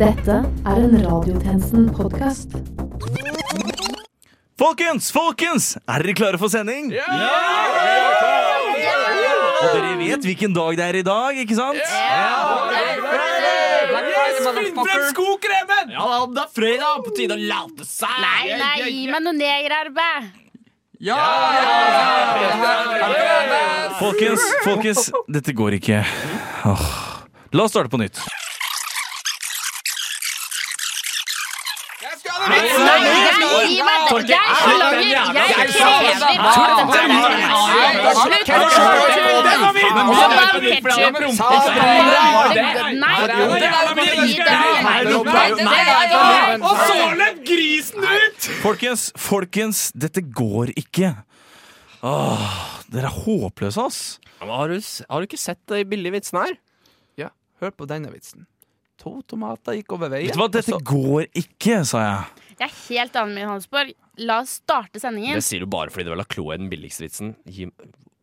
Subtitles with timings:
[0.00, 2.54] Dette er en Radiotjenesten-podkast.
[4.56, 5.66] Folkens, folkens!
[5.84, 6.88] Er dere klare for sending?
[6.94, 7.04] Ja!
[9.60, 11.84] Og dere vet hvilken dag det er i dag, ikke sant?
[14.56, 15.92] Finn frem skokremen!
[15.92, 18.16] Ja, det er fredag, på tide å late seg.
[18.24, 20.32] Nei, nei, gi meg noe negerarbeid.
[24.00, 26.04] Folkens, folkens, dette går ikke.
[26.72, 26.90] Åh.
[27.52, 28.16] La oss starte på nytt.
[28.20, 28.48] Nei, nei, gi meg det.
[32.00, 32.39] Jeg forlanger Jeg krever
[46.60, 48.48] Og så løp grisen ut!
[48.62, 51.14] Folkens, folkens, dette går ikke.
[52.06, 52.46] Åh,
[52.92, 54.00] dere er håpløse, ass.
[54.40, 56.56] Har du, har du ikke sett de billige vitsene her?
[57.20, 57.28] Ja,
[57.60, 58.46] hør på denne vitsen.
[59.00, 60.28] To tomater gikk over veien.
[60.28, 62.46] Vet du hva, dette så- går ikke, sa jeg.
[62.60, 63.94] Jeg er helt enig med Hansborg.
[64.20, 65.34] La oss starte sendingen.
[65.38, 67.30] Det sier du bare fordi du vil ha kloa i den billigste vitsen.
[67.48, 67.64] Gi,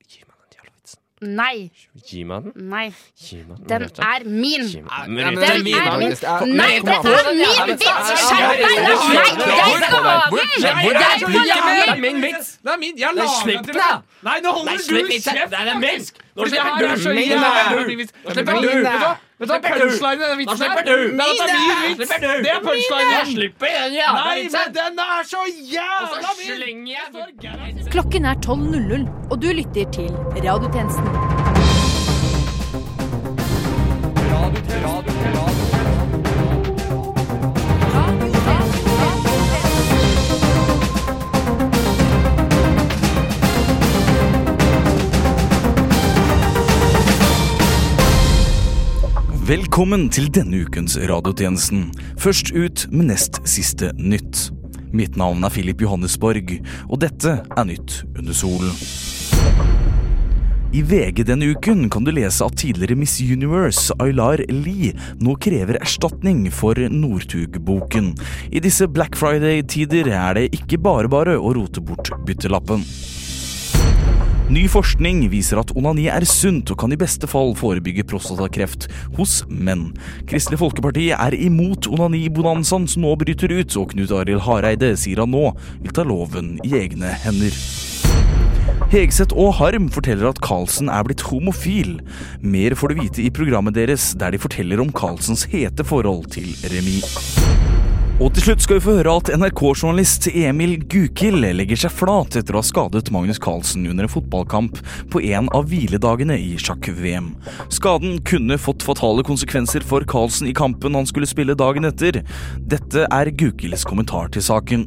[0.05, 0.99] gi meg den jævla vitsen.
[1.33, 1.71] Nei.
[2.05, 2.53] Gi meg den.
[2.69, 2.93] Nei.
[3.17, 3.65] Gi meg den.
[3.65, 4.67] Den er min.
[4.69, 5.15] Gi meg den.
[5.17, 6.13] det er Den min, er min.
[6.53, 7.81] Nei, dette det er min vits!
[8.27, 8.77] Skjerp deg!
[8.77, 9.25] Nei,
[10.61, 10.77] jeg
[11.25, 12.57] forlanger Det er min vits!
[12.61, 12.97] Det er min.
[12.97, 14.01] Jeg la lager den til den, deg.
[14.29, 14.83] Nei, nå holder du
[15.17, 15.49] kjeft!
[15.49, 16.05] Det er min.
[16.37, 16.93] Nå slipper du du.
[16.93, 17.01] Nå
[18.37, 18.67] slipper du.
[18.67, 19.17] Vet du hva?
[19.37, 20.69] Vet du hva punchline i den vitsen er?
[20.81, 20.89] du.
[20.89, 22.09] Det er er min vits.
[22.09, 23.11] Det er punchline.
[23.13, 24.59] Jeg slipper den jævla Nei, vitsen.
[24.65, 25.41] men den er så
[25.73, 27.91] jævla min!
[27.91, 30.09] Klokken er 12.00, og du lytter til
[30.41, 31.36] Radiotjenesten.
[49.47, 51.85] Velkommen til denne ukens radiotjenesten.
[52.19, 54.49] Først ut med nest siste nytt.
[54.91, 56.51] Mitt navn er Filip Johannesborg,
[56.89, 58.73] og dette er Nytt under solen.
[60.75, 64.91] I VG denne uken kan du lese at tidligere Miss Universe, Aylar Lie,
[65.23, 68.17] nå krever erstatning for Northug-boken.
[68.51, 72.83] I disse Black Friday-tider er det ikke bare bare å rote bort byttelappen.
[74.47, 78.85] Ny forskning viser at onani er sunt og kan i beste fall forebygge prostatakreft
[79.17, 79.89] hos menn.
[80.29, 85.35] Kristelig Folkeparti er imot onanibonanzaen som nå bryter ut, og Knut Arild Hareide sier han
[85.35, 85.49] nå
[85.81, 87.59] vil ta loven i egne hender.
[88.87, 91.97] Hegseth og Harm forteller at Carlsen er blitt homofil.
[92.39, 96.55] Mer får du vite i programmet deres, der de forteller om Carlsens hete forhold til
[96.71, 97.01] Remi.
[98.37, 102.59] Til slutt skal vi få høre at NRK-journalist Emil Gukild legger seg flat etter å
[102.61, 104.77] ha skadet Magnus Carlsen under en fotballkamp
[105.09, 107.31] på en av hviledagene i sjakk-VM.
[107.73, 112.19] Skaden kunne fått fatale konsekvenser for Carlsen i kampen han skulle spille dagen etter.
[112.61, 114.85] Dette er Gukilds kommentar til saken.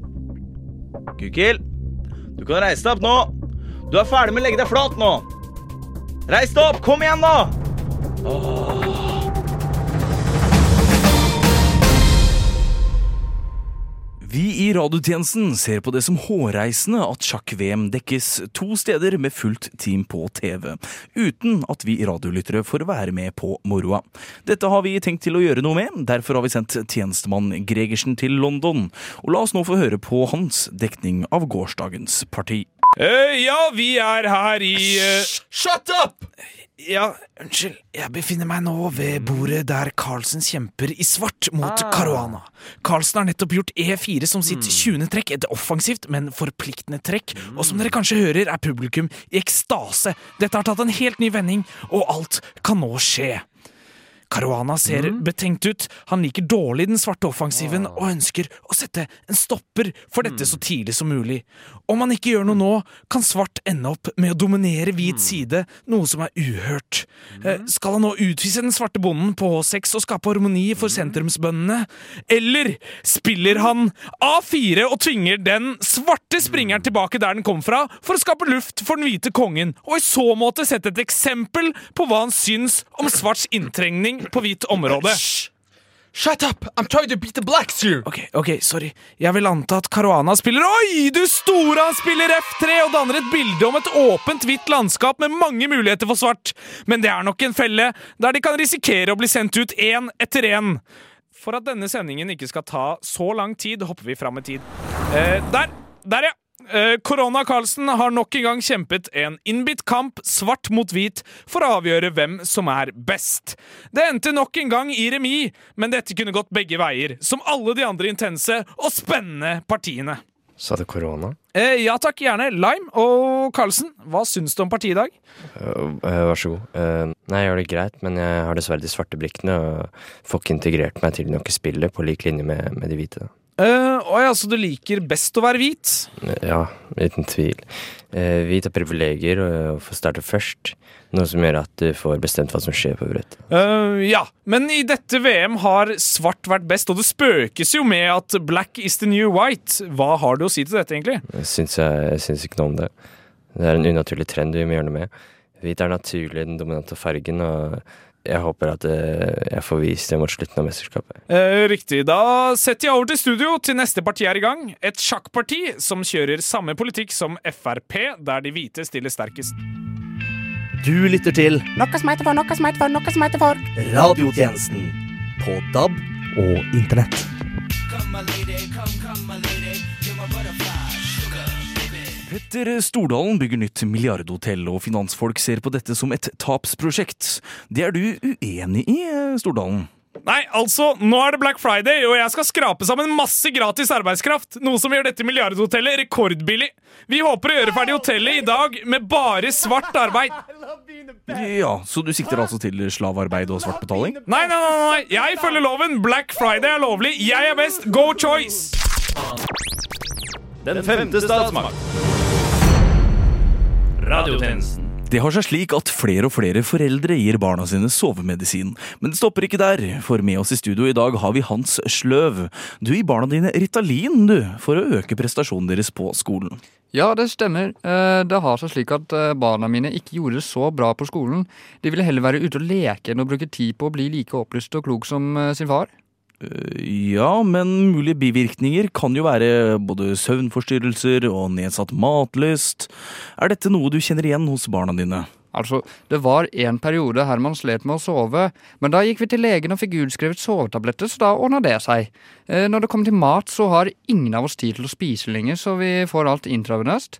[1.19, 1.67] Gukild,
[2.39, 3.17] du kan reise deg opp nå.
[3.91, 5.11] Du er ferdig med å legge deg flat nå.
[6.31, 8.80] Reis deg opp, kom igjen da!
[14.33, 19.67] Vi i radiotjenesten ser på det som hårreisende at sjakk-VM dekkes to steder med fullt
[19.75, 20.77] team på TV,
[21.19, 24.05] uten at vi radiolyttere får være med på moroa.
[24.47, 28.15] Dette har vi tenkt til å gjøre noe med, derfor har vi sendt tjenestemann Gregersen
[28.21, 28.93] til London.
[29.25, 32.69] Og la oss nå få høre på hans dekning av gårsdagens parti.
[33.03, 35.39] Uh, ja, vi er her i uh...
[35.51, 36.31] Shut up!
[36.89, 37.11] Ja,
[37.41, 42.43] Unnskyld, jeg befinner meg nå ved bordet der Carlsen kjemper i svart mot Caruana.
[42.87, 45.09] Carlsen har nettopp gjort E4 som sitt 20.
[45.13, 50.15] trekk, et offensivt, men forpliktende trekk, og som dere kanskje hører, er publikum i ekstase.
[50.41, 53.41] Dette har tatt en helt ny vending, og alt kan nå skje.
[54.31, 59.39] Caruana ser betenkt ut, han liker dårlig den svarte offensiven og ønsker å sette en
[59.39, 61.41] stopper for dette så tidlig som mulig.
[61.91, 62.71] Om han ikke gjør noe nå,
[63.11, 67.05] kan svart ende opp med å dominere hvit side, noe som er uhørt.
[67.43, 71.81] Eh, Skal han nå utvise den svarte bonden på H6 og skape harmoni for sentrumsbøndene?
[72.31, 73.91] Eller spiller han
[74.23, 78.85] A4 og tvinger den svarte springeren tilbake der den kom fra, for å skape luft
[78.87, 82.85] for den hvite kongen, og i så måte sette et eksempel på hva han syns
[83.01, 85.15] om svarts inntrengning på hvitt område?
[86.13, 86.65] Shut up!
[86.77, 88.03] I'm trying to beat the blacks here!
[88.05, 88.91] Ok, ok, sorry.
[89.17, 91.79] Jeg vil anta at Caruana spiller Oi, du store!
[91.79, 96.11] Han spiller F3 og danner et bilde om et åpent, hvitt landskap med mange muligheter
[96.11, 96.53] for svart.
[96.91, 100.11] Men det er nok en felle, der de kan risikere å bli sendt ut én
[100.19, 100.75] etter én.
[101.41, 104.67] For at denne sendingen ikke skal ta så lang tid, hopper vi fram i tid.
[105.15, 105.71] Eh, der!
[106.11, 106.35] Der, ja!
[106.69, 111.65] Eh, Korona Karlsen har nok en gang kjempet en innbitt kamp, svart mot hvit, for
[111.65, 113.57] å avgjøre hvem som er best.
[113.95, 117.75] Det endte nok en gang i remis, men dette kunne gått begge veier, som alle
[117.79, 120.21] de andre intense og spennende partiene.
[120.61, 121.33] Sa du korona?
[121.57, 122.51] Eh, ja takk, gjerne.
[122.53, 125.15] Lime og Karlsen, hva syns du om partiet i dag?
[125.57, 126.67] Uh, uh, vær så god.
[126.77, 130.43] Uh, nei, jeg gjør det greit, men jeg har dessverre de svarte brikkene og får
[130.43, 133.31] ikke integrert meg til nok i spillet på lik linje med, med de hvite.
[133.61, 135.95] Eh, å ja, så du liker best å være hvit?
[136.47, 136.65] Ja,
[136.97, 137.59] uten tvil.
[138.11, 140.73] Uh, hvit har privilegier og får starte først,
[141.15, 143.39] noe som gjør at du får bestemt hva som skjer på brettet.
[143.53, 148.09] Uh, ja, men i dette VM har svart vært best, og det spøkes jo med
[148.11, 149.79] at black is the new white.
[149.95, 151.21] Hva har du å si til dette, egentlig?
[151.37, 152.91] Jeg syns, jeg, jeg syns ikke noe om det.
[153.55, 155.23] Det er en unaturlig trend vi må gjøre noe med.
[155.61, 157.79] Hvit er naturlig den dominante fargen, og
[158.27, 161.23] jeg håper at eh, jeg får vist det mot slutten av mesterskapet.
[161.33, 162.03] Eh, riktig.
[162.09, 164.75] Da setter jeg over til studio til neste parti er i gang.
[164.85, 169.57] Et sjakkparti som kjører samme politikk som Frp, der de hvite stiller sterkest.
[170.85, 173.61] Du lytter til Noe som heter for, noe som heter for, noe som heter for.
[173.93, 174.89] Radiotjenesten
[175.45, 175.97] på DAB
[176.41, 177.21] og Internett.
[182.31, 187.41] Petter Stordalen bygger nytt milliardhotell, og finansfolk ser på dette som et tapsprosjekt.
[187.75, 189.01] Det er du uenig i,
[189.43, 189.89] Stordalen?
[190.27, 194.61] Nei, altså, nå er det Black Friday, og jeg skal skrape sammen masse gratis arbeidskraft.
[194.63, 196.69] Noe som gjør dette milliardhotellet rekordbillig.
[197.11, 200.35] Vi håper å gjøre ferdig hotellet i dag med bare svart arbeid.
[201.57, 204.21] Ja, Så du sikter altså til slavearbeid og svart betaling?
[204.27, 205.99] Nei, nei, nei, nei, jeg følger loven.
[206.05, 207.17] Black Friday er lovlig.
[207.27, 207.91] Jeg er best.
[207.91, 208.71] Go choice!
[210.67, 212.10] Den femte statsmakt.
[214.11, 214.89] Radiotjenesten.
[215.11, 218.73] Det har seg slik at flere og flere foreldre gir barna sine sovemedisin.
[218.99, 221.77] Men det stopper ikke der, for med oss i studio i dag har vi Hans
[221.87, 222.49] Sløv.
[222.83, 226.59] Du gir barna dine Ritalin, du, for å øke prestasjonen deres på skolen.
[226.95, 227.71] Ja, det stemmer.
[227.87, 231.07] Eh, Det har seg slik at eh, barna mine ikke gjorde det så bra på
[231.07, 231.47] skolen.
[231.83, 234.35] De ville heller være ute og leke enn å bruke tid på å bli like
[234.35, 235.87] opplyst og klok som eh, sin far.
[236.41, 242.89] Ja, men mulige bivirkninger kan jo være både søvnforstyrrelser og nedsatt matlyst.
[243.37, 245.27] Er dette noe du kjenner igjen hos barna dine?
[245.53, 249.43] Altså, Det var en periode Herman slet med å sove, men da gikk vi til
[249.43, 252.09] legen og fikk utskrevet sovetabletter, så da ordna det seg.
[252.49, 255.29] Eh, Når det kommer til mat, så har ingen av oss tid til å spise
[255.29, 257.19] lenger, så vi får alt intravenøst.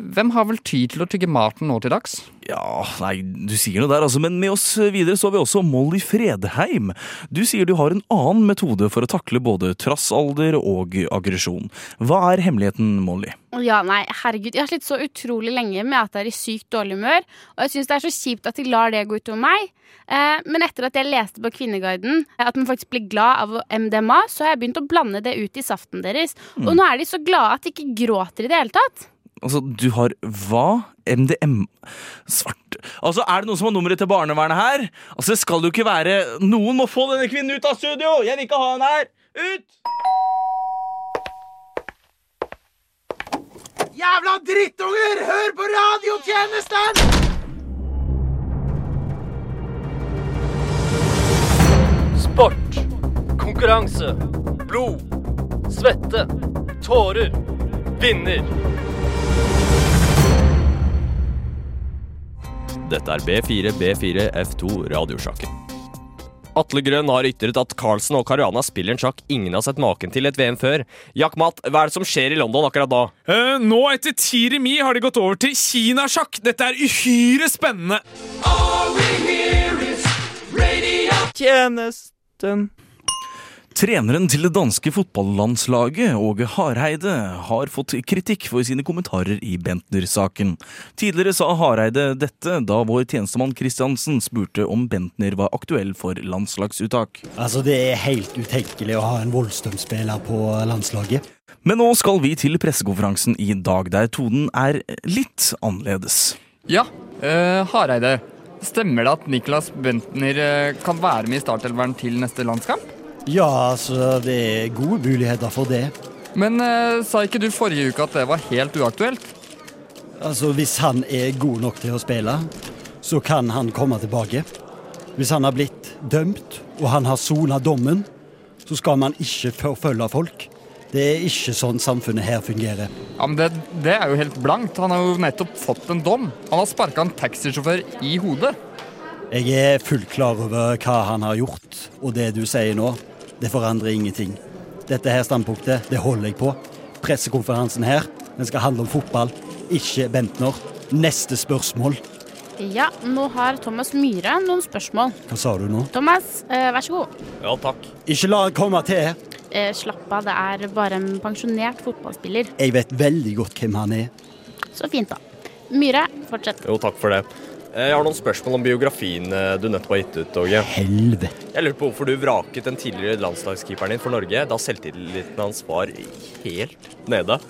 [0.00, 2.18] Hvem har vel tid til å tygge maten nå til dags?
[2.44, 5.62] Ja, nei, du sier noe der, altså, men med oss videre så har vi også
[5.64, 6.92] Molly Fredheim.
[7.32, 11.70] Du sier du har en annen metode for å takle både trassalder og aggresjon.
[12.04, 13.32] Hva er hemmeligheten, Molly?
[13.64, 16.68] Ja, nei, herregud, jeg har slitt så utrolig lenge med at jeg er i sykt
[16.74, 17.24] dårlig humør,
[17.54, 19.72] og jeg syns det er så kjipt at de lar det gå utover meg.
[20.04, 24.20] Eh, men etter at jeg leste på Kvinneguiden at man faktisk blir glad av MDMA,
[24.28, 26.36] så har jeg begynt å blande det ut i saften deres.
[26.60, 29.08] Og nå er de så glade at de ikke gråter i det hele tatt.
[29.44, 30.14] Altså, du har
[30.48, 30.68] hva?
[31.04, 31.66] MDM
[32.24, 34.86] Svart Altså, er det noen som har nummeret til barnevernet her?
[35.18, 38.22] Altså, det skal jo ikke være Noen må få denne kvinnen ut av studio!
[38.24, 39.04] Jeg vil ikke ha henne her!
[39.34, 39.68] Ut!
[43.94, 45.16] Jævla drittunger!
[45.28, 46.94] Hør på radiotjenesten!
[52.24, 52.72] Sport,
[53.38, 54.08] konkurranse,
[54.66, 54.98] blod,
[55.70, 56.24] svette,
[56.82, 57.30] tårer,
[58.02, 58.42] vinner.
[62.92, 65.48] Dette er B4 B4 F2 Radiosjakken.
[66.54, 70.12] Atle Grønn har ytret at Carlsen og Caruana spiller en sjakk ingen har sett maken
[70.14, 70.84] til et VM før.
[71.16, 73.02] Jack Matt, hva er det som skjer i London akkurat da?
[73.26, 76.42] Uh, nå, etter ti remis, har de gått over til kinasjakk.
[76.44, 78.02] Dette er uhyre spennende.
[81.34, 82.68] Tjenesten.
[83.74, 87.10] Treneren til det danske fotballandslaget, Åge Hareide,
[87.48, 90.52] har fått kritikk for sine kommentarer i Bentner-saken.
[90.94, 97.24] Tidligere sa Hareide dette da vår tjenestemann Christiansen spurte om Bentner var aktuell for landslagsuttak.
[97.34, 100.38] Altså, Det er helt utenkelig å ha en Vollstrøm-spiller på
[100.70, 101.26] landslaget.
[101.66, 106.36] Men nå skal vi til pressekonferansen i dag, der tonen er litt annerledes.
[106.70, 106.86] Ja,
[107.18, 108.20] øh, Hareide.
[108.62, 113.02] Stemmer det at Niklas Bentner eh, kan være med i startelveren til neste landskamp?
[113.24, 115.86] Ja, altså, det er gode muligheter for det.
[116.36, 119.24] Men eh, sa ikke du forrige uke at det var helt uaktuelt?
[120.20, 122.34] Altså, Hvis han er god nok til å spille,
[123.00, 124.42] så kan han komme tilbake.
[125.16, 128.02] Hvis han har blitt dømt, og han har sona dommen,
[128.64, 130.46] så skal man ikke forfølge folk.
[130.92, 132.92] Det er ikke sånn samfunnet her fungerer.
[133.16, 133.48] Ja, men det,
[133.82, 134.78] det er jo helt blankt.
[134.82, 136.28] Han har jo nettopp fått en dom.
[136.50, 138.52] Han har sparka en taxisjåfør i hodet.
[139.34, 142.92] Jeg er fullt klar over hva han har gjort, og det du sier nå,
[143.40, 144.34] det forandrer ingenting.
[144.88, 146.52] Dette her standpunktet, det holder jeg på.
[147.04, 149.30] Pressekonferansen her, Den skal handle om fotball,
[149.70, 150.56] ikke Bentner.
[150.90, 151.94] Neste spørsmål.
[152.58, 155.12] Ja, nå har Thomas Myhre noen spørsmål.
[155.30, 155.84] Hva sa du nå?
[155.94, 157.22] Thomas, eh, vær så god.
[157.42, 157.86] Ja, takk.
[158.06, 159.14] Ikke la han komme til.
[159.50, 162.50] Eh, slapp av, det er bare en pensjonert fotballspiller.
[162.58, 164.08] Jeg vet veldig godt hvem han er.
[164.74, 165.16] Så fint, da.
[165.70, 166.64] Myhre, fortsett.
[166.66, 167.24] Jo, takk for det.
[167.74, 170.60] Eh, Jeg har noen spørsmål om biografien eh, du nettopp har gitt ut, Åge.
[170.76, 171.30] Helvete.
[171.56, 175.64] Jeg lurer på hvorfor du vraket den tidligere landslagskeeperen din for Norge, da selvtilliten hans
[175.66, 175.90] var
[176.44, 177.40] helt nede.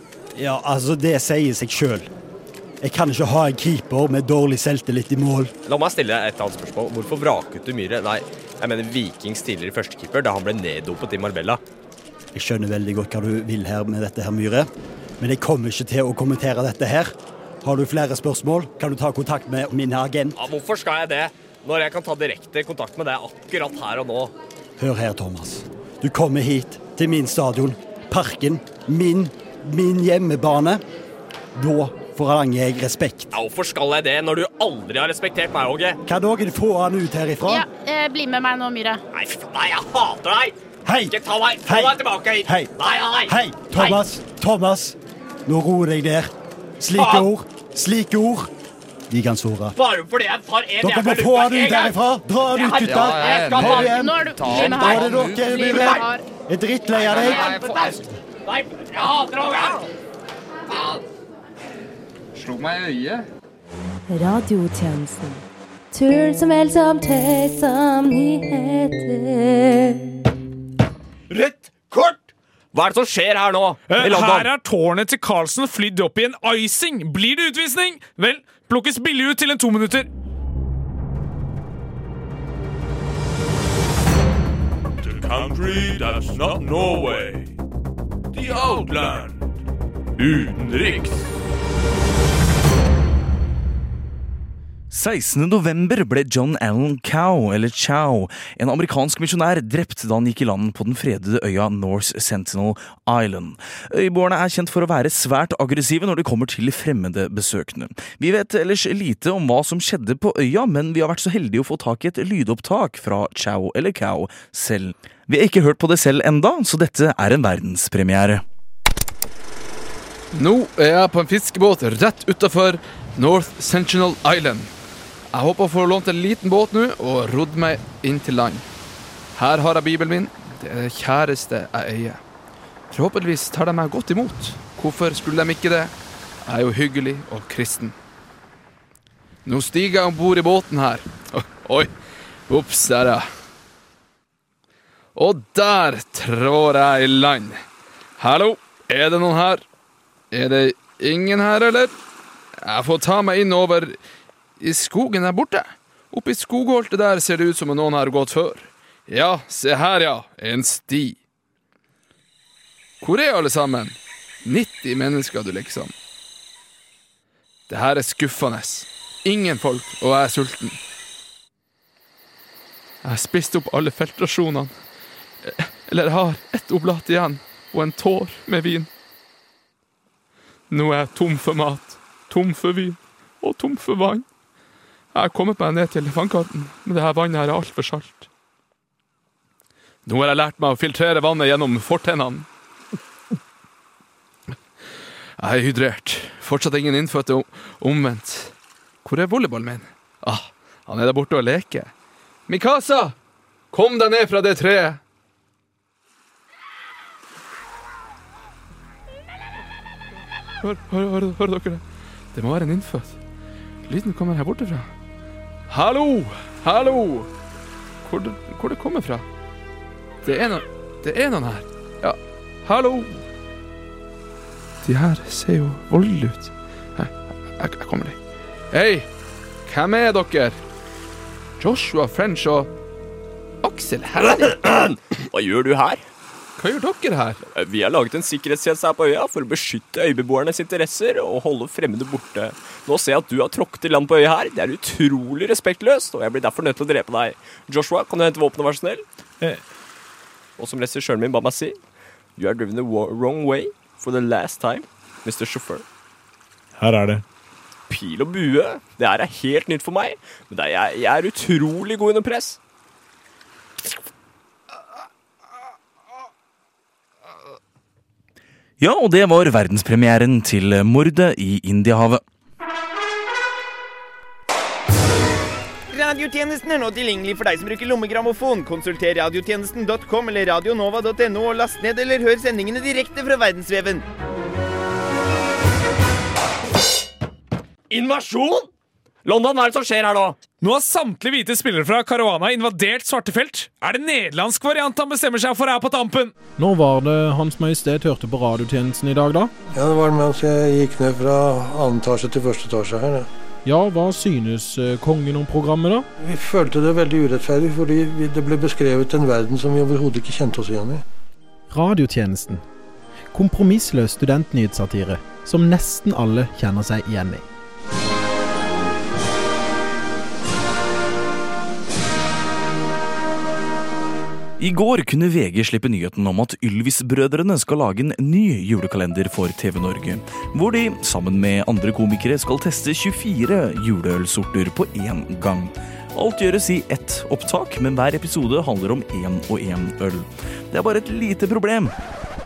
[0.40, 2.06] Ja, altså, det sier seg sjøl.
[2.84, 5.46] Jeg kan ikke ha en keeper med dårlig selvtillit i mål.
[5.72, 6.90] La meg stille et annet spørsmål.
[6.98, 8.00] Hvorfor vraket du Myhre?
[8.04, 8.18] Nei,
[8.58, 11.56] jeg mener Vikings tidligere førstekeeper da han ble neddopet i Marbella.
[12.34, 14.64] Jeg skjønner veldig godt hva du vil her med dette her, Myhre.
[15.20, 17.08] Men jeg kommer ikke til å kommentere dette her.
[17.64, 20.34] Har du flere spørsmål, kan du ta kontakt med min agent.
[20.36, 21.22] Ja, hvorfor skal jeg det?
[21.64, 24.24] Når jeg kan ta direkte kontakt med deg akkurat her og nå.
[24.82, 25.62] Hør her, Thomas.
[26.02, 27.72] Du kommer hit, til min stadion.
[28.12, 28.60] Parken.
[28.86, 29.30] Min,
[29.72, 30.76] min hjemmebane.
[31.64, 33.26] Da forlanger jeg respekt.
[33.30, 35.94] Ja, hvorfor skal jeg det når du aldri har respektert meg, Åge?
[36.10, 37.56] Kan noen få han ut herifra?
[37.62, 38.98] Ja, eh, bli med meg nå, Myhre.
[39.16, 39.24] Nei,
[39.56, 40.62] nei, jeg hater deg!
[40.84, 41.02] Hei!
[41.08, 41.82] Ikke ta meg, ta Hei!
[41.88, 42.52] meg tilbake hit!
[42.52, 42.62] Hei!
[42.76, 43.26] Nei, nei!
[43.32, 44.18] Hei, Thomas!
[44.44, 44.88] Thomas!
[45.48, 46.32] Nå roer deg ned.
[46.84, 47.24] Slike ah.
[47.24, 48.48] ord, slike ord,
[49.10, 49.70] de kan såre.
[49.76, 51.82] Bare fordi jeg tar en Dere må få han ut gang.
[51.82, 52.08] herifra!
[52.28, 53.04] Dra han ut, gutta!
[53.50, 54.06] Kom ta- igjen!
[54.06, 54.70] Nå er du Ta det
[55.36, 57.24] dere, Bli med Jeg er drittlei av deg.
[58.46, 59.38] Nei, jeg hater
[60.68, 61.00] Faen.
[62.34, 63.20] Slo meg i øyet.
[64.20, 65.32] Radiotjenesten.
[65.94, 69.94] Turen som vel som tøys som nyheter.
[71.30, 72.23] Rødt kort!
[72.74, 73.62] Hva er det som skjer her nå?
[73.88, 74.30] Eh, I London?
[74.32, 77.04] Her er tårnet til Carlsen flydd opp i en icing.
[77.14, 78.00] Blir det utvisning?
[78.18, 78.40] Vel,
[78.70, 80.08] plukkes billig ut til en to minutter.
[85.06, 87.46] The country that's not Norway.
[88.34, 89.30] The outland.
[90.18, 91.10] Utenriks.
[94.94, 95.48] 16.
[95.50, 98.28] november ble John Allen Cow, eller Chow,
[98.62, 102.76] en amerikansk misjonær, drept da han gikk i land på den fredede øya North Sentinel
[103.10, 103.56] Island.
[103.90, 107.88] Øyboerne er kjent for å være svært aggressive når det kommer til fremmede besøkende.
[108.22, 111.34] Vi vet ellers lite om hva som skjedde på øya, men vi har vært så
[111.34, 114.94] heldige å få tak i et lydopptak fra Chow, eller Cow, selv.
[115.26, 118.44] Vi har ikke hørt på det selv enda, så dette er en verdenspremiere.
[120.38, 122.78] Nå er jeg på en fiskebåt rett utafor
[123.18, 124.62] North Sentinel Island.
[125.34, 128.54] Jeg håper å få lånt en liten båt nå og rodd meg inn til land.
[129.40, 130.28] Her har jeg bibelen min.
[130.60, 132.20] Det er det kjæreste jeg eier.
[132.94, 134.52] Forhåpentligvis tar de meg godt imot.
[134.78, 135.82] Hvorfor skulle de ikke det?
[136.44, 137.90] Jeg er jo hyggelig og kristen.
[139.50, 141.02] Nå stiger jeg om bord i båten her.
[141.80, 141.82] Oi,
[142.54, 143.20] ops, der, ja.
[145.18, 147.50] Og der trår jeg i land.
[148.22, 148.54] Hallo,
[148.86, 149.66] er det noen her?
[150.30, 150.64] Er det
[151.02, 151.90] ingen her, eller?
[152.60, 153.90] Jeg får ta meg inn over
[154.60, 155.64] i skogen der borte.
[156.14, 158.54] Oppi skogholtet der ser det ut som om noen har gått før.
[159.10, 160.24] Ja, se her, ja.
[160.38, 161.16] En sti.
[163.04, 163.90] Hvor er alle sammen?
[164.44, 165.90] 90 mennesker, du, liksom.
[167.68, 168.60] Det her er skuffende.
[169.24, 170.72] Ingen folk, og jeg er sulten.
[173.02, 174.68] Jeg har spist opp alle feltrasjonene.
[175.92, 177.38] Eller jeg har ett oblat igjen,
[177.74, 178.86] og en tår med vin.
[180.72, 181.98] Nå er jeg tom for mat,
[182.32, 182.96] tom for vin
[183.44, 184.24] og tom for vann.
[185.14, 188.26] Jeg har kommet meg ned til vannkanten, men det her vannet her er altfor salt.
[190.10, 192.42] Nå har jeg lært meg å filtrere vannet gjennom fortennene.
[195.44, 196.12] Jeg er hydrert.
[196.44, 197.44] Fortsatt ingen innfødte om-
[197.80, 198.50] omvendt.
[199.04, 199.86] Hvor er volleyballen min?
[200.26, 200.40] Ah,
[200.86, 201.86] han er der borte og leker.
[202.48, 203.12] Mikasa!
[203.70, 204.98] Kom deg ned fra det treet!
[210.62, 211.78] Hør, hør, hør, hør dere det?
[212.34, 213.10] Det må være en innfødt.
[213.92, 214.80] Lyden kommer her borte fra.
[215.74, 216.22] Hallo!
[216.62, 217.24] Hallo!
[218.08, 219.16] Hvor det, hvor det kommer fra?
[220.26, 220.68] Det er, noen,
[221.02, 221.64] det er noen her.
[222.04, 222.12] Ja,
[222.68, 222.92] hallo!
[224.86, 226.52] De her ser jo voldelige ut.
[227.00, 228.38] Jeg, jeg, jeg kommer dit.
[228.70, 229.02] Hei!
[229.72, 230.46] Hvem er dere?
[231.64, 232.70] Joshua French og
[233.66, 234.54] Aksel Herre.
[235.34, 235.98] Hva gjør du her?
[236.60, 237.42] Hva gjør dere her?
[237.66, 241.66] Vi har laget en sikkerhetstjeneste her på øya for å beskytte øybeboernes interesser og holde
[241.66, 242.52] fremmede borte.
[242.84, 244.50] Nå ser jeg at du har tråkket i land på øya her.
[244.52, 247.38] Det er utrolig respektløst, og jeg blir derfor nødt til å drepe deg.
[247.72, 249.04] Joshua, kan du hente våpenet, vær så snill?
[250.60, 251.70] Og som regissøren min ba meg si,
[252.36, 253.66] you are driven the wrong way
[253.98, 254.84] for the last time,
[255.24, 255.48] Mr.
[255.48, 255.80] Chauffeur.
[256.80, 257.16] Her er det.
[257.88, 258.66] Pil og bue,
[258.98, 262.14] det her er helt nytt for meg, men det er, jeg, jeg er utrolig god
[262.14, 262.58] under press.
[268.82, 272.20] Ja, og det var verdenspremieren til Mordet i Indiahavet.
[276.14, 278.60] Radiotjenesten er nå tilgjengelig for deg som bruker lommegrammofon.
[278.68, 283.98] Konsulter radiotjenesten.com eller radionova.no og last ned eller hør sendingene direkte fra verdensveven.
[287.98, 288.70] Invasjon?
[289.26, 290.24] London, hva er det som skjer her nå?
[290.62, 293.66] Nå har samtlige hvite spillere fra Caruana invadert svarte felt.
[293.82, 296.30] Er det nederlandsk variant han bestemmer seg for her på tampen?
[296.62, 299.48] Når var det Hans Majestet hørte på radiotjenesten i dag, da?
[299.74, 301.40] Ja, det var mens jeg gikk ned fra
[301.74, 303.24] annen etasje til første etasje her.
[303.24, 303.43] Ja.
[303.64, 306.26] Ja, hva synes eh, kongen om programmet, da?
[306.28, 308.02] Vi følte det veldig urettferdig, fordi
[308.34, 311.00] det ble beskrevet en verden som vi overhodet ikke kjente oss igjen i.
[311.72, 312.60] Radiotjenesten.
[313.32, 315.16] Kompromissløs studentnyhetssatire
[315.48, 317.42] som nesten alle kjenner seg igjen i.
[324.64, 329.52] I går kunne VG slippe nyheten om at Ylvis-brødrene skal lage en ny julekalender for
[329.60, 330.14] TV Norge.
[330.56, 335.66] Hvor de, sammen med andre komikere, skal teste 24 juleølsorter på én gang.
[336.16, 340.16] Alt gjøres i ett opptak, men hver episode handler om én og én øl.
[340.72, 341.92] Det er bare et lite problem.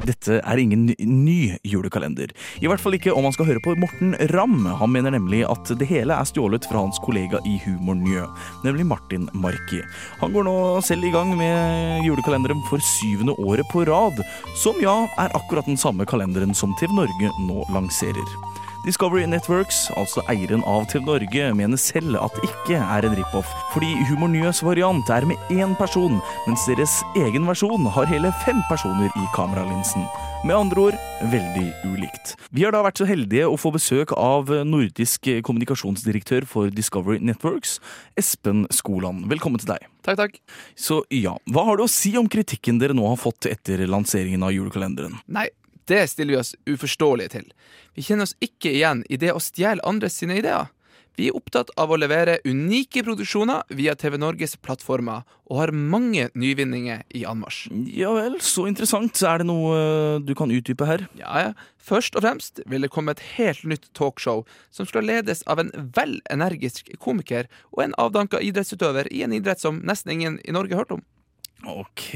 [0.07, 2.31] Dette er ingen ny- julekalender.
[2.63, 4.67] I hvert fall ikke om man skal høre på Morten Ramm.
[4.81, 8.27] Han mener nemlig at det hele er stjålet fra hans kollega i Humor Njø,
[8.67, 9.83] nemlig Martin Marki.
[10.23, 14.23] Han går nå selv i gang med julekalenderen for syvende året på rad,
[14.63, 18.58] som ja, er akkurat den samme kalenderen som TV Norge nå lanserer.
[18.85, 23.51] Discovery Networks, altså eieren av TV Norge, mener selv at det ikke er en rip-off,
[23.73, 29.11] fordi humorniøs variant er med én person, mens deres egen versjon har hele fem personer
[29.19, 30.07] i kameralinsen.
[30.47, 30.99] Med andre ord
[31.33, 32.37] veldig ulikt.
[32.55, 37.81] Vi har da vært så heldige å få besøk av nordisk kommunikasjonsdirektør for Discovery Networks,
[38.15, 39.27] Espen Skoland.
[39.33, 39.89] Velkommen til deg.
[40.07, 40.39] Takk, takk.
[40.79, 44.47] Så ja, hva har du å si om kritikken dere nå har fått etter lanseringen
[44.47, 45.19] av julekalenderen?
[45.27, 45.49] Nei,
[45.89, 47.47] det stiller vi oss uforståelige til.
[47.97, 50.69] Vi kjenner oss ikke igjen i det å stjele andres sine ideer.
[51.19, 56.29] Vi er opptatt av å levere unike produksjoner via TV Norges plattformer, og har mange
[56.39, 57.73] nyvinninger i anmarsj.
[57.91, 59.19] Ja vel, så interessant.
[59.27, 61.09] Er det noe eh, du kan utdype her?
[61.19, 61.51] Ja, ja.
[61.83, 65.73] Først og fremst vil det komme et helt nytt talkshow som skal ledes av en
[65.97, 70.77] vel energisk komiker og en avdanka idrettsutøver i en idrett som nesten ingen i Norge
[70.77, 71.07] har hørt om.
[71.67, 72.13] Ok,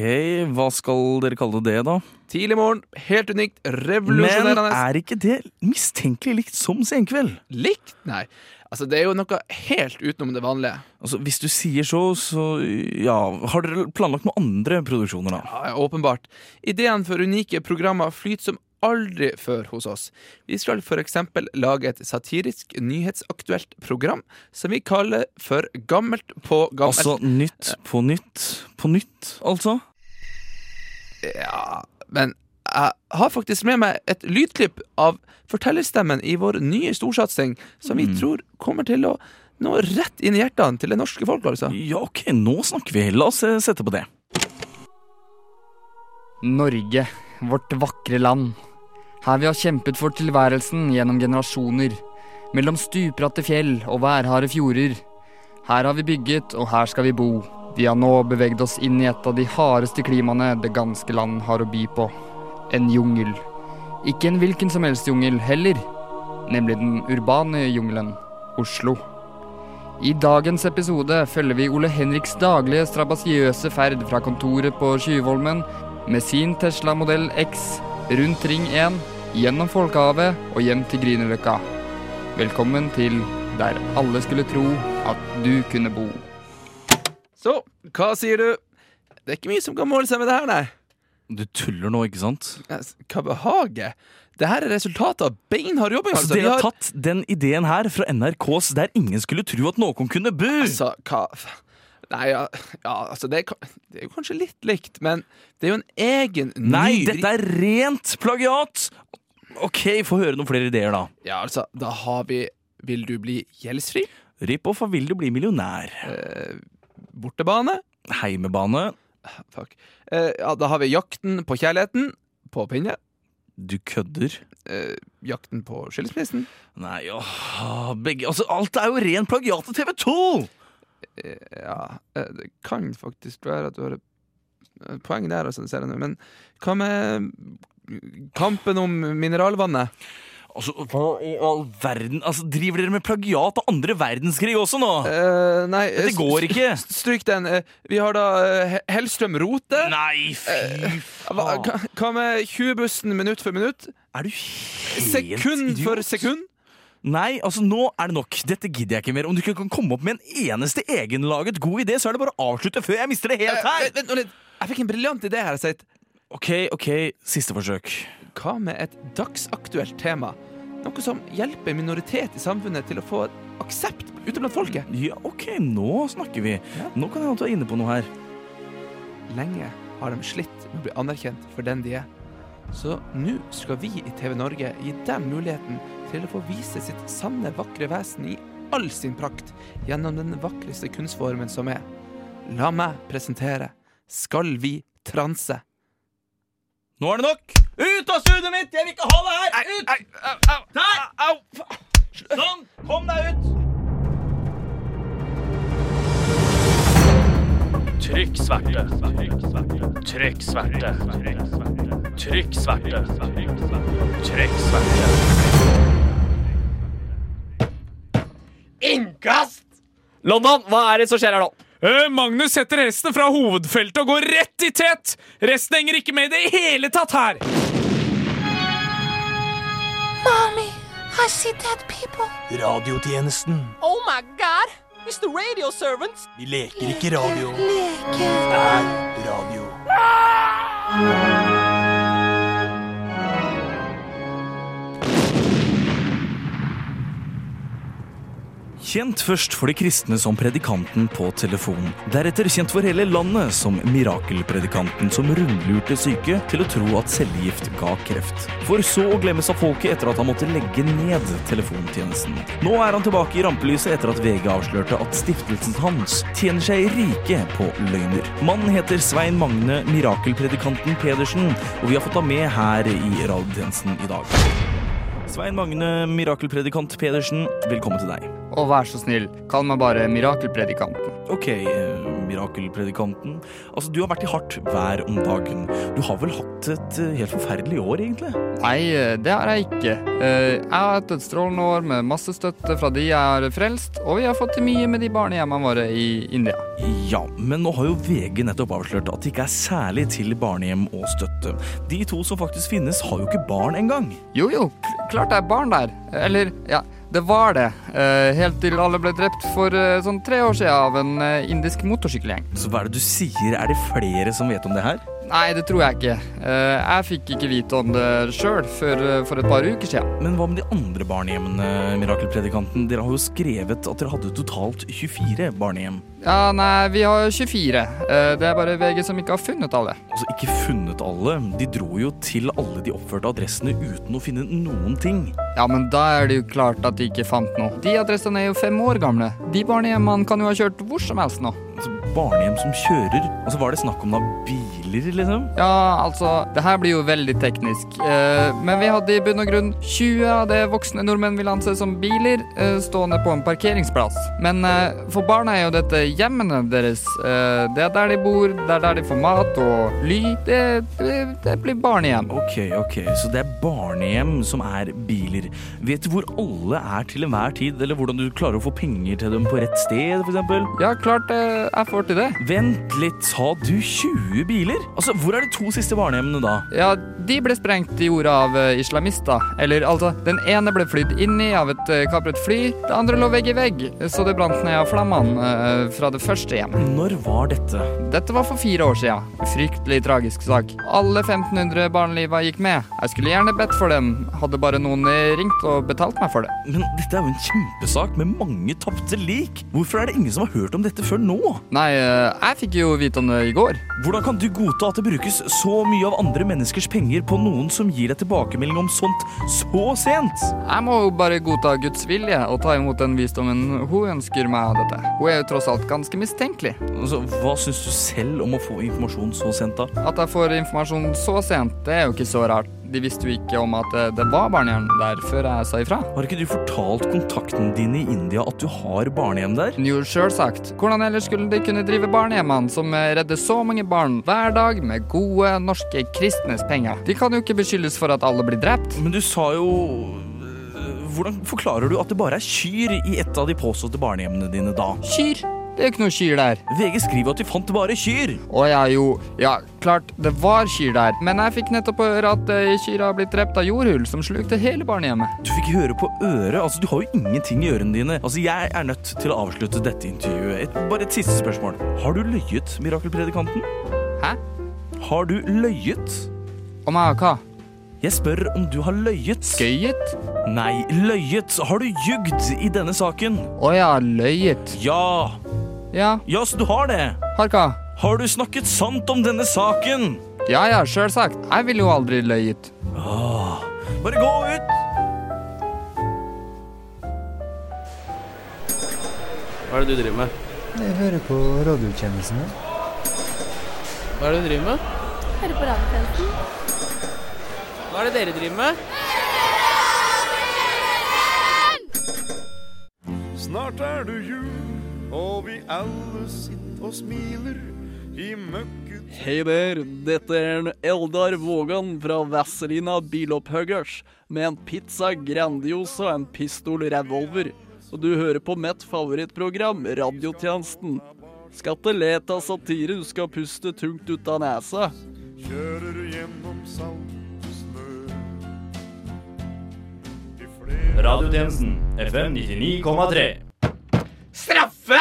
[0.55, 1.97] hva skal dere kalle det da?
[2.31, 7.35] Tidlig morgen, helt unikt, Men er ikke det mistenkelig likt som Senkveld?
[7.51, 7.97] Likt?
[8.09, 8.23] Nei.
[8.73, 10.79] Altså, det er jo noe helt utenom det vanlige.
[11.03, 13.19] Altså, Hvis du sier så, så ja
[13.53, 15.43] Har dere planlagt noen andre produksjoner, da?
[15.45, 16.31] Ja, åpenbart.
[16.65, 20.05] Ideen for unike programmer flyter som aldri før hos oss.
[20.51, 26.99] Vi skal eksempel lage et satirisk nyhetsaktuelt program som vi kaller for Gammelt på gammelt.
[27.07, 29.81] Altså Nytt på nytt på nytt, altså?
[31.23, 32.35] Ja, men
[32.73, 35.18] jeg har faktisk med meg et lydklipp av
[35.53, 38.16] fortellerstemmen i vår nye storsatsing, som vi Mm.
[38.18, 39.18] tror kommer til å
[39.61, 41.71] nå rett inn i hjertene til det norske folk, altså.
[41.75, 43.11] Ja, ok, nå snakker vi.
[43.11, 44.07] La oss eh, sette på det.
[46.42, 47.07] Norge,
[47.42, 48.55] vårt vakre land.
[49.23, 51.93] Her vi har kjempet for tilværelsen gjennom generasjoner.
[52.59, 54.97] Mellom stupbratte fjell og værharde fjorder.
[55.69, 57.29] Her har vi bygget, og her skal vi bo.
[57.77, 61.39] Vi har nå beveget oss inn i et av de hardeste klimaene det ganske land
[61.47, 62.09] har å by på.
[62.75, 63.31] En jungel.
[64.11, 65.79] Ikke en hvilken som helst jungel heller.
[66.51, 68.11] Nemlig den urbane jungelen
[68.59, 68.97] Oslo.
[70.03, 75.63] I dagens episode følger vi Ole Henriks daglige strabasiøse ferd fra kontoret på Tjuvholmen
[76.11, 77.79] med sin Tesla modell X
[78.11, 78.99] rundt Ring 1,
[79.33, 81.55] gjennom Folkehavet og hjem til Grünerløkka.
[82.37, 83.16] Velkommen til
[83.57, 84.64] der alle skulle tro
[85.09, 86.05] at du kunne bo.
[87.37, 87.61] Så,
[87.97, 88.51] hva sier du?
[89.23, 90.62] Det er ikke mye som kan måle seg med det her, nei.
[91.33, 92.51] Du tuller nå, ikke sant?
[92.68, 93.97] Hva behaget?
[94.40, 96.16] Det her er resultatet av beinhard jobbing.
[96.16, 99.81] Altså, Altså, dere har tatt den ideen her fra NRKs der ingen skulle tro at
[99.81, 100.51] noen kunne bo!
[100.66, 101.27] Altså, hva
[102.12, 102.42] Nei, ja,
[102.83, 105.23] ja altså det er, det er jo kanskje litt likt, men
[105.57, 108.90] det er jo en egen Nei, ny dette er rent plagiat!
[109.61, 111.07] Ok, få høre noen flere ideer, da.
[111.27, 112.47] Ja, altså, da har vi
[112.83, 114.03] Vil du bli gjeldsfri?
[114.43, 115.93] Rip-off av Vil du bli millionær?
[116.09, 116.57] Eh,
[117.12, 117.77] bortebane?
[118.23, 118.88] Heimebane?
[119.55, 119.77] Fuck.
[120.11, 122.11] Eh, ja, da har vi Jakten på kjærligheten.
[122.51, 122.97] På pinne.
[123.57, 124.35] Du kødder?
[124.67, 126.47] Eh, jakten på skilsmissen.
[126.81, 130.17] Nei, åh, begge Altså, alt er jo ren plagiat til TV 2!
[131.23, 135.62] Eh, ja, eh, det kan faktisk være at du har et poeng der, altså.
[135.87, 136.17] Men
[136.62, 137.33] hva med
[138.39, 139.91] kampen om mineralvannet?
[140.53, 144.91] Altså, hva i all verden Altså, Driver dere med plagiat av andre verdenskrig også nå?
[145.07, 146.67] Uh, nei, Dette går ikke.
[146.77, 147.47] st- st- Stryk den.
[147.49, 149.81] Eh, Vi har da eh, Hellstrøm Rote.
[149.89, 150.59] Nei, fy
[151.33, 153.89] Hva Uh, hva med 20-bussen minutt for minutt?
[154.13, 156.45] Er du helt Sekund for sekund?
[157.03, 158.37] Nei, altså nå er det nok.
[158.47, 159.27] Dette gidder jeg ikke mer.
[159.27, 162.23] Om du ikke kan komme opp med en eneste egenlaget god idé, så er det
[162.27, 163.65] bare å avslutte før jeg mister det helt her.
[163.73, 163.89] her.
[163.89, 164.37] vent, vent litt.
[164.61, 165.57] Jeg fikk en briljant idé her.
[165.59, 165.81] Seit.
[166.33, 166.87] Ok, ok,
[167.29, 167.90] siste forsøk.
[168.38, 170.31] Hva med et dagsaktuelt tema?
[170.83, 173.27] Noe som hjelper minoritet i samfunnet til å få
[173.61, 174.88] aksept ute blant folket.
[174.97, 176.55] Ja, ok, nå snakker vi.
[176.97, 178.09] Nå kan jeg at du er inne på noe her.
[179.37, 179.68] Lenge
[180.01, 182.07] har de slitt med å bli anerkjent for den de er.
[182.73, 185.77] Så nå skal vi i TV Norge gi dem muligheten
[186.14, 188.38] til å få vise sitt sanne, vakre vesen i
[188.73, 189.53] all sin prakt
[189.85, 191.85] gjennom den vakreste kunstformen som er.
[192.57, 193.75] La meg presentere
[194.09, 195.61] Skal vi transe?
[197.03, 197.53] Nå er det nok!
[197.83, 198.75] Ut av studioet mitt!
[198.77, 199.49] Jeg vil ikke ha det her!
[199.75, 199.87] Ut!
[200.77, 200.99] Der!
[202.38, 202.61] Sånn!
[202.87, 203.43] Kom deg ut!
[208.05, 208.85] Trykk sverte.
[209.03, 209.35] Trykk
[210.47, 210.93] sverte.
[212.23, 213.03] Trykk sverte.
[214.31, 215.11] Trykk sverte.
[218.95, 219.67] Innkast!
[220.23, 221.51] London, hva er det som skjer her nå?
[221.83, 225.16] Eh, Magnus setter hesten fra hovedfeltet og går rett i tet!
[225.42, 227.40] Resten henger ikke med i det hele tatt her!
[230.23, 230.68] Mommy,
[231.18, 232.29] I see dead people.
[232.62, 233.59] Radiotjenesten.
[233.83, 234.71] Oh my god,
[235.09, 236.29] it's the radio servants.
[236.38, 237.51] Vi leker ikke radio.
[237.59, 238.31] Leker.
[238.62, 238.83] Er
[239.27, 239.66] radio.
[248.83, 251.92] Kjent først for de kristne som predikanten på telefon.
[252.11, 257.71] Deretter kjent for hele landet som mirakelpredikanten som rundlurte syke til å tro at cellegift
[257.79, 258.49] ga kreft.
[258.66, 262.35] For så å glemmes av folket etter at han måtte legge ned telefontjenesten.
[262.66, 266.90] Nå er han tilbake i rampelyset etter at VG avslørte at stiftelsen hans tjener seg
[266.99, 268.35] rike på løgner.
[268.42, 271.53] Mannen heter Svein Magne Mirakelpredikanten Pedersen,
[271.85, 274.72] og vi har fått ham med her i radiotjenesten i dag.
[275.33, 278.27] Svein Magne Mirakelpredikant Pedersen, velkommen til deg.
[278.61, 281.09] Og vær så snill, kall meg bare Mirakelpredikanten.
[281.33, 283.38] Ok, eh, mirakelpredikanten.
[283.77, 285.66] Altså, du har vært i hardt vær om dagen.
[285.97, 288.33] Du har vel hatt et eh, helt forferdelig år, egentlig?
[288.62, 289.97] Nei, eh, det har jeg ikke.
[290.23, 293.99] Eh, Jeg har hatt et strålende år med masse støtte fra de jeg har frelst,
[294.07, 296.57] og vi har fått til mye med de barnehjemmene våre i India.
[297.11, 300.87] Ja, men nå har jo VG nettopp avslørt at det ikke er særlig til barnehjem
[300.97, 301.53] og støtte.
[301.90, 304.09] De to som faktisk finnes, har jo ikke barn engang.
[304.38, 304.68] Jo jo,
[305.12, 305.92] klart det er barn der.
[306.16, 306.81] Eller, ja,
[307.12, 307.68] det var det.
[307.92, 311.51] Eh, Helt til alle ble drept for eh, sånn tre år siden av en eh,
[311.53, 312.46] indisk motorsykkelgjeng.
[312.57, 313.57] Så hva er det du sier?
[313.59, 315.03] Er det flere som vet om det her?
[315.31, 316.15] Nei, det tror jeg ikke.
[316.45, 318.07] Eh, Jeg fikk ikke vite om det
[318.37, 320.11] sjøl før eh, for et par uker siden.
[320.21, 321.69] Men hva med de andre barnehjemmene,
[322.03, 322.89] Mirakelpredikanten?
[322.91, 326.01] Dere har jo skrevet at dere hadde totalt 24 barnehjem.
[326.23, 327.81] Ja, nei, vi har 24.
[328.09, 329.95] Eh, Det er bare VG som ikke har funnet alle.
[330.13, 331.39] Altså, ikke funnet alle.
[331.59, 335.25] De dro jo til alle de oppførte adressene uten å finne noen ting.
[335.57, 337.73] Ja, men da er det jo klart at de ikke fant noe.
[337.85, 339.33] De adressene er jo fem år gamle.
[339.55, 341.55] De barnehjemmene kan jo ha kjørt hvor som helst nå.
[341.79, 343.27] Altså, barnehjem som kjører?
[343.47, 345.49] Altså, Var det snakk om da biler, liksom?
[345.57, 347.97] Ja, altså, det her blir jo veldig teknisk.
[348.05, 351.75] Eh, men vi hadde i bunn og grunn 20 av det voksne nordmenn vil anse
[351.79, 354.17] som biler, eh, stående på en parkeringsplass.
[354.45, 357.05] Men eh, for barna er jo dette hjemmene deres.
[357.25, 360.21] Eh, det er der de bor, det er der de får mat og ly.
[360.47, 360.61] Det,
[360.99, 362.31] det, det blir barnehjem.
[362.31, 365.49] Ok, ok, så det er barnehjem som er biler.
[365.81, 369.17] Vet du hvor alle er til enhver tid, eller hvordan du klarer å få penger
[369.23, 370.67] til dem på rett sted, eksempel?
[370.83, 372.31] Ja, klart eh, jeg får til det.
[372.51, 374.82] Vent litt, sa du 20 biler?
[374.97, 376.55] Altså, hvor er de to siste barnehjemmene da?
[376.77, 376.90] Ja,
[377.29, 379.42] de ble sprengt i jorda av eh, islamister.
[379.62, 383.29] Eller altså, den ene ble flydd i av et eh, kapret fly, det andre lå
[383.33, 386.83] vegg i vegg, så det brant ned av flammene uh, fra det første hjemmet.
[386.97, 387.81] Når var dette?
[388.12, 389.31] Dette var for fire år siden.
[389.55, 390.75] Fryktelig tragisk sak.
[390.92, 392.88] Alle 1500 barneliva gikk med.
[393.01, 395.07] Jeg skulle gjerne bedt for dem, hadde bare noen
[395.38, 396.53] ringt og betalt meg for det.
[396.68, 399.64] Men dette er jo en kjempesak med mange tapte lik.
[399.75, 401.38] Hvorfor er det ingen som har hørt om dette før nå?
[401.75, 403.79] Nei, jeg fikk jo vite om det i går.
[404.03, 407.69] Hvordan kan du godta at det brukes så mye av andre menneskers penger på noen
[407.73, 410.45] som gir deg tilbakemelding om sånt så sent?
[410.65, 414.73] Jeg må jo bare godta Guds vilje og ta imot den visdommen hun ønsker meg
[414.73, 415.01] av dette.
[415.21, 416.77] Hun er jo tross alt ganske mistenkelig.
[416.93, 419.89] Altså, hva syns du selv om å få informasjon så sent, da?
[420.09, 422.71] At jeg får informasjon så sent, det er jo ikke så rart.
[422.93, 425.99] De visste jo ikke om at det, det var barnehjem der før jeg sa ifra.
[426.13, 429.79] Har ikke du fortalt kontakten din i India at du har barnehjem der?
[429.81, 430.75] Jo, sjølsagt.
[430.81, 434.83] Hvordan ellers skulle de kunne drive barnehjemmene som eh, redder så mange barn hver dag
[434.85, 437.01] med gode norske kristnes penger?
[437.09, 439.01] De kan jo ikke beskyldes for at alle blir drept.
[439.01, 439.73] Men du sa jo
[441.13, 444.77] hvordan forklarer du at det bare er kyr i et av de påståtte barnehjemmene dine
[444.77, 444.93] da?
[445.17, 445.45] Kyr?
[445.73, 446.59] Det er jo ikke noe kyr der.
[446.77, 448.35] VG skriver at de fant bare kyr.
[448.53, 449.05] Å ja, jo.
[449.41, 451.17] Ja, klart det var kyr der.
[451.25, 454.59] Men jeg fikk nettopp høre at uh, kyra har blitt drept av jordhull som slukte
[454.61, 455.41] hele barnehjemmet.
[455.47, 456.59] Du fikk høre på øret.
[456.61, 458.19] Altså, Du har jo ingenting i ørene dine.
[458.21, 460.67] Altså, Jeg er nødt til å avslutte dette intervjuet.
[460.67, 461.81] Et, bare et siste spørsmål.
[462.05, 463.65] Har du løyet, mirakelpredikanten?
[464.21, 464.37] Hæ?
[465.09, 466.21] Har du løyet?
[466.85, 467.33] Om jeg har hva?
[468.03, 469.47] Jeg spør om du har løyet.
[469.47, 470.17] Skøyet?
[470.51, 471.55] Nei, løyet.
[471.69, 473.37] Har du jugd i denne saken?
[473.63, 474.75] Å ja, løyet.
[474.83, 475.31] Ja.
[475.95, 476.17] Ja.
[476.27, 477.15] Ja, så du har det?
[477.39, 477.67] Har hva?
[478.03, 480.17] Har du snakket sant om denne saken?
[480.51, 481.37] Ja ja, sjølsagt.
[481.47, 482.73] Jeg ville jo aldri løyet.
[482.99, 483.63] Åh,
[484.03, 484.73] bare gå ut.
[489.71, 490.41] Hva er det du driver med?
[490.83, 492.49] Jeg hører på radiotjenestene.
[494.19, 494.91] Hva er det du driver med?
[495.45, 496.27] Hører på radiotjenesten.
[497.93, 498.85] Hva er det dere driver med?
[503.73, 504.49] Snart er det jul,
[505.17, 507.57] og vi alle sitter og smiler
[508.21, 515.15] i møkket Hei der, dette er en Eldar Vågan fra Vazelina Bilopphuggers med en pizza
[515.17, 517.49] Grandiosa og en pistol revolver.
[517.93, 521.01] Og du hører på mitt favorittprogram, Radiotjenesten.
[521.57, 524.91] Skal ikke le av satire, du skal puste tungt ut av nesa.
[525.47, 527.89] Kjører gjennom salt og snø.
[531.09, 533.52] Radiotjenesten FM 99,3.
[534.33, 535.01] Straffe!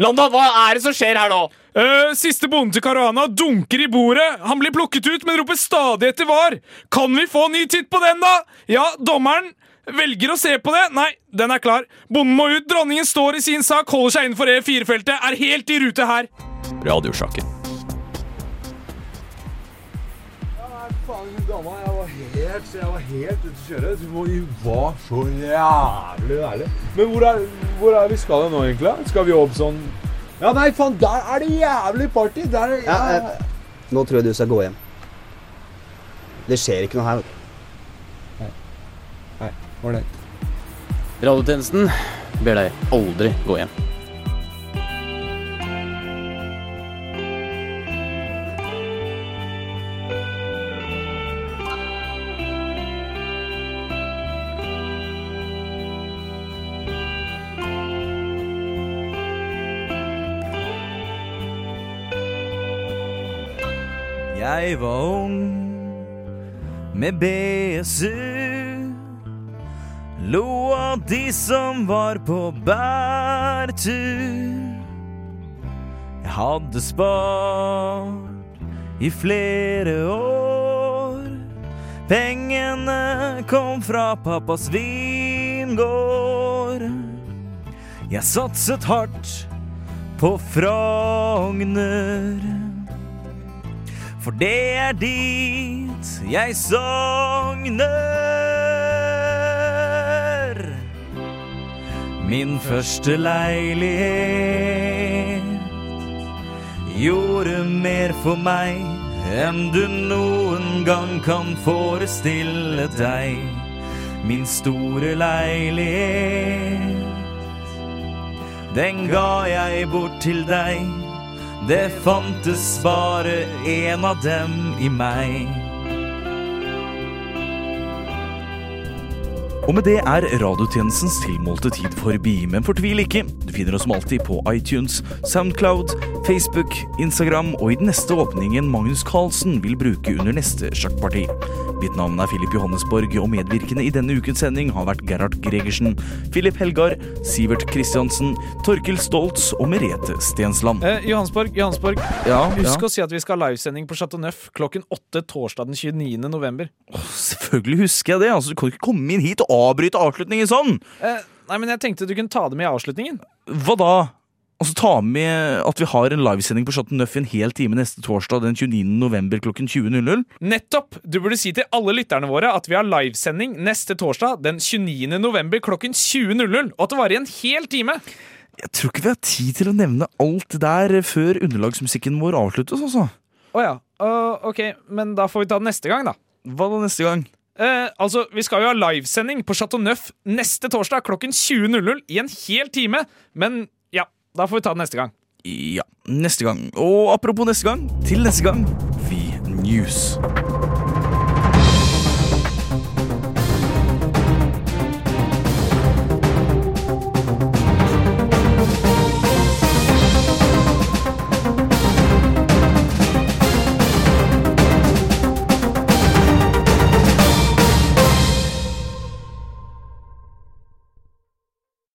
[0.00, 1.42] London, hva er det som skjer her nå?
[1.76, 4.28] Uh, siste bonde til Caruana dunker i bordet.
[4.44, 6.56] Han blir plukket ut, men roper stadig etter var.
[6.92, 8.32] Kan vi få ny titt på den, da?
[8.72, 9.52] Ja, dommeren
[9.92, 10.86] velger å se på det.
[10.96, 11.88] Nei, den er klar.
[12.08, 12.68] Bonden må ut.
[12.68, 16.30] Dronningen står i sin sak, holder seg innenfor E4-feltet, er helt i rute her.
[16.86, 17.58] Radiosjakken.
[21.02, 21.91] Faen, hun dama, ja.
[22.52, 23.92] Helt, så jeg var helt ute å kjøre.
[24.02, 26.68] Vi var- så jævlig deilig.
[26.96, 27.42] Men hvor er,
[27.80, 29.08] hvor er vi skal nå, egentlig?
[29.08, 29.78] Skal vi opp sånn
[30.40, 32.42] Ja, nei, faen, der er det jævlig party!
[32.50, 33.38] Der er, Ja, eh,
[33.92, 34.74] nå tror jeg du skal gå hjem.
[36.48, 37.22] Det skjer ikke noe her.
[38.40, 38.48] Nei.
[39.40, 39.50] Nei,
[39.84, 40.18] ålreit.
[41.22, 41.86] Radiotjenesten
[42.42, 43.68] ber deg aldri gå hjem.
[64.42, 65.38] Jeg var ung
[66.94, 68.10] med BSU.
[70.26, 73.92] Lo av de som var på bærtur.
[76.22, 78.18] Jeg hadde spart
[78.98, 81.22] i flere år.
[82.10, 85.82] Pengene kom fra pappas vingård.
[88.10, 89.46] Jeg satset hardt
[90.18, 92.36] på Frogner.
[94.22, 97.82] For det er dit jeg sogner.
[102.28, 103.82] Min første leilighet
[106.94, 108.78] gjorde mer for meg
[109.32, 113.36] enn du noen gang kan forestille deg.
[114.22, 117.02] Min store leilighet,
[118.78, 121.01] den ga jeg bort til deg.
[121.68, 124.50] Det fantes bare en av dem
[124.82, 125.46] i meg.
[129.62, 133.22] Og med det er radiotjenestens tilmålte tid forbi, men fortvil ikke.
[133.46, 138.68] Du finner oss som alltid på iTunes, Soundcloud, Facebook, Instagram og i den neste åpningen
[138.70, 141.24] Magnus Carlsen vil bruke under neste sjakkparti.
[141.82, 145.96] Mitt navn er Filip Johannesborg, og medvirkende i denne ukens sending har vært Gerhard Gregersen,
[146.34, 146.94] Filip Helgar,
[147.26, 150.86] Sivert Kristiansen, Torkil Stoltz og Merete Stensland.
[150.86, 151.98] Eh, Johannesborg, Johannesborg.
[152.28, 152.86] Ja, Husk ja.
[152.86, 156.22] å si at vi skal ha livesending på Chateau Neuf klokken åtte torsdag den 29.
[156.30, 156.70] november.
[157.18, 158.32] Selvfølgelig husker jeg det.
[158.36, 160.76] altså Du kan ikke komme inn hit og avbryte avslutningen sånn!
[161.02, 163.22] Eh, nei, men jeg tenkte du kunne ta det med i avslutningen.
[163.66, 163.94] Hva da?
[164.62, 167.74] Altså Ta med at vi har en livesending på Chateau Neuf i en hel time
[167.74, 168.84] neste torsdag den 29.
[169.00, 170.22] november klokken 20.00?
[170.38, 171.00] Nettopp!
[171.02, 175.18] Du burde si til alle lytterne våre at vi har livesending neste torsdag den 29.
[175.18, 177.98] november klokken 20.00, og at det varer i en hel time.
[178.62, 182.86] Jeg tror ikke vi har tid til å nevne alt der før underlagsmusikken vår avsluttes,
[182.86, 183.08] altså.
[183.58, 183.76] Å ja.
[183.98, 186.14] Uh, ok, men da får vi ta det neste gang, da.
[186.54, 187.26] Hva da neste gang?
[187.58, 192.22] Uh, altså, Vi skal jo ha livesending på Chateau Neuf neste torsdag klokken 20.00 i
[192.22, 193.02] en hel time.
[193.34, 193.64] Men
[194.36, 195.12] da får vi ta det neste gang.
[195.44, 196.70] Ja, neste gang.
[196.78, 198.64] Og apropos neste gang, til neste gang,
[199.10, 199.22] vi
[199.62, 200.18] news.